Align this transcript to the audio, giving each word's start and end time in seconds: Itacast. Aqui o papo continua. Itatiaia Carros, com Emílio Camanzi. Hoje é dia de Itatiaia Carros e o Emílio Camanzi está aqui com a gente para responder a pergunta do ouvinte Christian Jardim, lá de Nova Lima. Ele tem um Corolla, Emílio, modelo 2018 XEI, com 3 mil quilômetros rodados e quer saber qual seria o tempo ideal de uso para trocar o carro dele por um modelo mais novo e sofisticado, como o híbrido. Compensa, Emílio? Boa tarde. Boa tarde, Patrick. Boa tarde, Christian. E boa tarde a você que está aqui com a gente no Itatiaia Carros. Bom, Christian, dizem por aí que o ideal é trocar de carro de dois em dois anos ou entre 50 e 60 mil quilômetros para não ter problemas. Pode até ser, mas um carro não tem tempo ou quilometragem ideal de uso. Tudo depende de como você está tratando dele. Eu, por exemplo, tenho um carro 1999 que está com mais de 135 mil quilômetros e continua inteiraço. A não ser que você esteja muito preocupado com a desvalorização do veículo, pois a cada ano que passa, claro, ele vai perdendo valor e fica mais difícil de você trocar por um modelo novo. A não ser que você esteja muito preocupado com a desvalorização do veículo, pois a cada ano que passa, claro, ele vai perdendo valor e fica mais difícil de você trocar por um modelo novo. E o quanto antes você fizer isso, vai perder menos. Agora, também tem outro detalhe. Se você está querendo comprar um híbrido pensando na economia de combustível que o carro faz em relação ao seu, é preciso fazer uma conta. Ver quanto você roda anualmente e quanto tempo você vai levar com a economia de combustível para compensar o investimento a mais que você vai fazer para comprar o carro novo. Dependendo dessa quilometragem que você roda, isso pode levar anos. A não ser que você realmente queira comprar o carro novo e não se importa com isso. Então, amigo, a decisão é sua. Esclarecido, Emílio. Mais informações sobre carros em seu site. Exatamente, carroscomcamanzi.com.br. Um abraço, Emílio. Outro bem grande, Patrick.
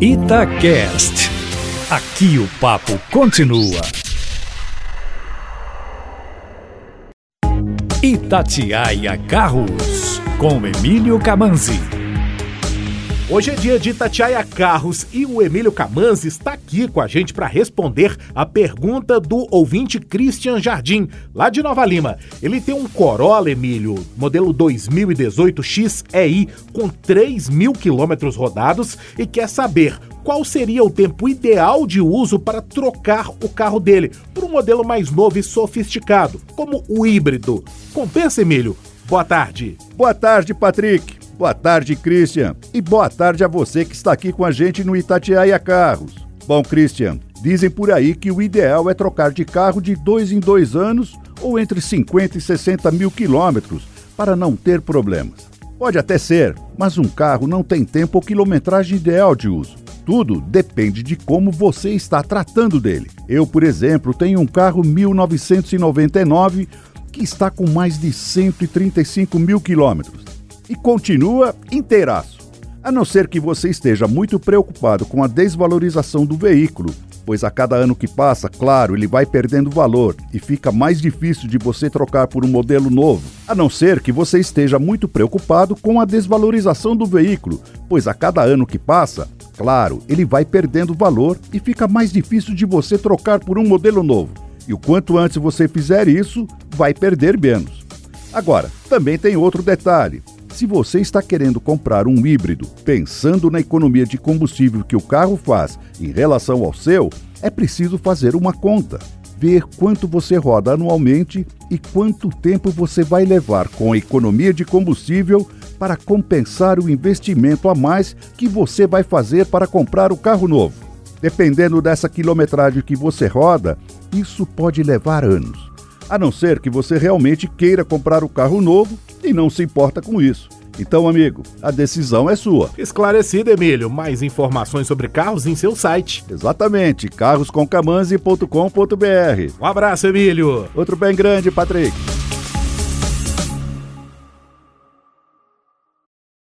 Itacast. 0.00 1.28
Aqui 1.90 2.38
o 2.38 2.46
papo 2.60 2.96
continua. 3.10 3.82
Itatiaia 8.00 9.18
Carros, 9.26 10.22
com 10.38 10.64
Emílio 10.64 11.18
Camanzi. 11.18 11.97
Hoje 13.30 13.50
é 13.50 13.54
dia 13.54 13.78
de 13.78 13.90
Itatiaia 13.90 14.42
Carros 14.42 15.06
e 15.12 15.26
o 15.26 15.42
Emílio 15.42 15.70
Camanzi 15.70 16.28
está 16.28 16.54
aqui 16.54 16.88
com 16.88 16.98
a 16.98 17.06
gente 17.06 17.34
para 17.34 17.46
responder 17.46 18.16
a 18.34 18.46
pergunta 18.46 19.20
do 19.20 19.46
ouvinte 19.50 20.00
Christian 20.00 20.58
Jardim, 20.58 21.10
lá 21.34 21.50
de 21.50 21.62
Nova 21.62 21.84
Lima. 21.84 22.16
Ele 22.42 22.58
tem 22.58 22.74
um 22.74 22.88
Corolla, 22.88 23.50
Emílio, 23.50 24.02
modelo 24.16 24.50
2018 24.50 25.62
XEI, 25.62 26.48
com 26.72 26.88
3 26.88 27.50
mil 27.50 27.74
quilômetros 27.74 28.34
rodados 28.34 28.96
e 29.18 29.26
quer 29.26 29.46
saber 29.46 29.98
qual 30.24 30.42
seria 30.42 30.82
o 30.82 30.90
tempo 30.90 31.28
ideal 31.28 31.86
de 31.86 32.00
uso 32.00 32.38
para 32.38 32.62
trocar 32.62 33.28
o 33.28 33.48
carro 33.50 33.78
dele 33.78 34.10
por 34.32 34.44
um 34.44 34.48
modelo 34.48 34.86
mais 34.86 35.10
novo 35.10 35.38
e 35.38 35.42
sofisticado, 35.42 36.40
como 36.56 36.82
o 36.88 37.06
híbrido. 37.06 37.62
Compensa, 37.92 38.40
Emílio? 38.40 38.74
Boa 39.04 39.22
tarde. 39.22 39.76
Boa 39.94 40.14
tarde, 40.14 40.54
Patrick. 40.54 41.27
Boa 41.38 41.54
tarde, 41.54 41.94
Christian. 41.94 42.56
E 42.74 42.80
boa 42.80 43.08
tarde 43.08 43.44
a 43.44 43.48
você 43.48 43.84
que 43.84 43.94
está 43.94 44.10
aqui 44.10 44.32
com 44.32 44.44
a 44.44 44.50
gente 44.50 44.82
no 44.82 44.96
Itatiaia 44.96 45.56
Carros. 45.56 46.16
Bom, 46.48 46.64
Christian, 46.64 47.20
dizem 47.40 47.70
por 47.70 47.92
aí 47.92 48.16
que 48.16 48.32
o 48.32 48.42
ideal 48.42 48.90
é 48.90 48.94
trocar 48.94 49.30
de 49.30 49.44
carro 49.44 49.80
de 49.80 49.94
dois 49.94 50.32
em 50.32 50.40
dois 50.40 50.74
anos 50.74 51.16
ou 51.40 51.56
entre 51.56 51.80
50 51.80 52.38
e 52.38 52.40
60 52.40 52.90
mil 52.90 53.08
quilômetros 53.08 53.86
para 54.16 54.34
não 54.34 54.56
ter 54.56 54.80
problemas. 54.80 55.48
Pode 55.78 55.96
até 55.96 56.18
ser, 56.18 56.56
mas 56.76 56.98
um 56.98 57.04
carro 57.04 57.46
não 57.46 57.62
tem 57.62 57.84
tempo 57.84 58.18
ou 58.18 58.22
quilometragem 58.22 58.96
ideal 58.96 59.36
de 59.36 59.48
uso. 59.48 59.76
Tudo 60.04 60.40
depende 60.40 61.04
de 61.04 61.14
como 61.14 61.52
você 61.52 61.90
está 61.90 62.20
tratando 62.20 62.80
dele. 62.80 63.08
Eu, 63.28 63.46
por 63.46 63.62
exemplo, 63.62 64.12
tenho 64.12 64.40
um 64.40 64.46
carro 64.46 64.82
1999 64.82 66.68
que 67.12 67.22
está 67.22 67.48
com 67.48 67.70
mais 67.70 67.96
de 67.96 68.12
135 68.12 69.38
mil 69.38 69.60
quilômetros 69.60 70.27
e 70.68 70.74
continua 70.74 71.54
inteiraço. 71.70 72.38
A 72.82 72.92
não 72.92 73.04
ser 73.04 73.28
que 73.28 73.40
você 73.40 73.68
esteja 73.68 74.06
muito 74.06 74.38
preocupado 74.38 75.04
com 75.04 75.22
a 75.22 75.26
desvalorização 75.26 76.24
do 76.24 76.36
veículo, 76.36 76.94
pois 77.28 77.44
a 77.44 77.50
cada 77.50 77.76
ano 77.76 77.94
que 77.94 78.08
passa, 78.08 78.48
claro, 78.48 78.96
ele 78.96 79.06
vai 79.06 79.26
perdendo 79.26 79.68
valor 79.68 80.16
e 80.32 80.38
fica 80.38 80.72
mais 80.72 80.98
difícil 80.98 81.46
de 81.46 81.58
você 81.58 81.90
trocar 81.90 82.26
por 82.26 82.42
um 82.42 82.48
modelo 82.48 82.88
novo. 82.88 83.22
A 83.46 83.54
não 83.54 83.68
ser 83.68 84.00
que 84.00 84.10
você 84.10 84.38
esteja 84.38 84.78
muito 84.78 85.06
preocupado 85.06 85.76
com 85.76 86.00
a 86.00 86.06
desvalorização 86.06 86.96
do 86.96 87.04
veículo, 87.04 87.60
pois 87.86 88.08
a 88.08 88.14
cada 88.14 88.42
ano 88.42 88.66
que 88.66 88.78
passa, 88.78 89.28
claro, 89.58 90.02
ele 90.08 90.24
vai 90.24 90.42
perdendo 90.42 90.94
valor 90.94 91.36
e 91.52 91.60
fica 91.60 91.86
mais 91.86 92.10
difícil 92.10 92.54
de 92.54 92.64
você 92.64 92.96
trocar 92.96 93.40
por 93.40 93.58
um 93.58 93.68
modelo 93.68 94.02
novo. 94.02 94.32
E 94.66 94.72
o 94.72 94.78
quanto 94.78 95.18
antes 95.18 95.36
você 95.36 95.68
fizer 95.68 96.08
isso, 96.08 96.46
vai 96.70 96.94
perder 96.94 97.38
menos. 97.38 97.84
Agora, 98.32 98.70
também 98.88 99.18
tem 99.18 99.36
outro 99.36 99.62
detalhe. 99.62 100.22
Se 100.58 100.66
você 100.66 100.98
está 100.98 101.22
querendo 101.22 101.60
comprar 101.60 102.08
um 102.08 102.26
híbrido 102.26 102.66
pensando 102.84 103.48
na 103.48 103.60
economia 103.60 104.04
de 104.04 104.18
combustível 104.18 104.82
que 104.82 104.96
o 104.96 105.00
carro 105.00 105.36
faz 105.36 105.78
em 106.00 106.10
relação 106.10 106.64
ao 106.64 106.74
seu, 106.74 107.10
é 107.40 107.48
preciso 107.48 107.96
fazer 107.96 108.34
uma 108.34 108.52
conta. 108.52 108.98
Ver 109.38 109.62
quanto 109.76 110.08
você 110.08 110.34
roda 110.34 110.72
anualmente 110.72 111.46
e 111.70 111.78
quanto 111.78 112.28
tempo 112.28 112.72
você 112.72 113.04
vai 113.04 113.24
levar 113.24 113.68
com 113.68 113.92
a 113.92 113.96
economia 113.96 114.52
de 114.52 114.64
combustível 114.64 115.48
para 115.78 115.96
compensar 115.96 116.80
o 116.80 116.90
investimento 116.90 117.68
a 117.68 117.74
mais 117.76 118.16
que 118.36 118.48
você 118.48 118.84
vai 118.84 119.04
fazer 119.04 119.46
para 119.46 119.64
comprar 119.64 120.10
o 120.10 120.16
carro 120.16 120.48
novo. 120.48 120.74
Dependendo 121.22 121.80
dessa 121.80 122.08
quilometragem 122.08 122.82
que 122.82 122.96
você 122.96 123.28
roda, 123.28 123.78
isso 124.12 124.44
pode 124.44 124.82
levar 124.82 125.24
anos. 125.24 125.70
A 126.10 126.18
não 126.18 126.32
ser 126.32 126.58
que 126.58 126.68
você 126.68 126.98
realmente 126.98 127.46
queira 127.46 127.84
comprar 127.84 128.24
o 128.24 128.28
carro 128.28 128.60
novo 128.60 128.98
e 129.28 129.32
não 129.32 129.50
se 129.50 129.62
importa 129.62 130.00
com 130.00 130.20
isso. 130.20 130.48
Então, 130.78 131.08
amigo, 131.08 131.42
a 131.60 131.70
decisão 131.70 132.30
é 132.30 132.36
sua. 132.36 132.70
Esclarecido, 132.78 133.50
Emílio. 133.50 133.90
Mais 133.90 134.22
informações 134.22 134.86
sobre 134.86 135.08
carros 135.08 135.46
em 135.46 135.56
seu 135.56 135.74
site. 135.74 136.24
Exatamente, 136.30 137.08
carroscomcamanzi.com.br. 137.08 139.52
Um 139.60 139.66
abraço, 139.66 140.06
Emílio. 140.06 140.68
Outro 140.74 140.96
bem 140.96 141.16
grande, 141.16 141.50
Patrick. 141.50 142.17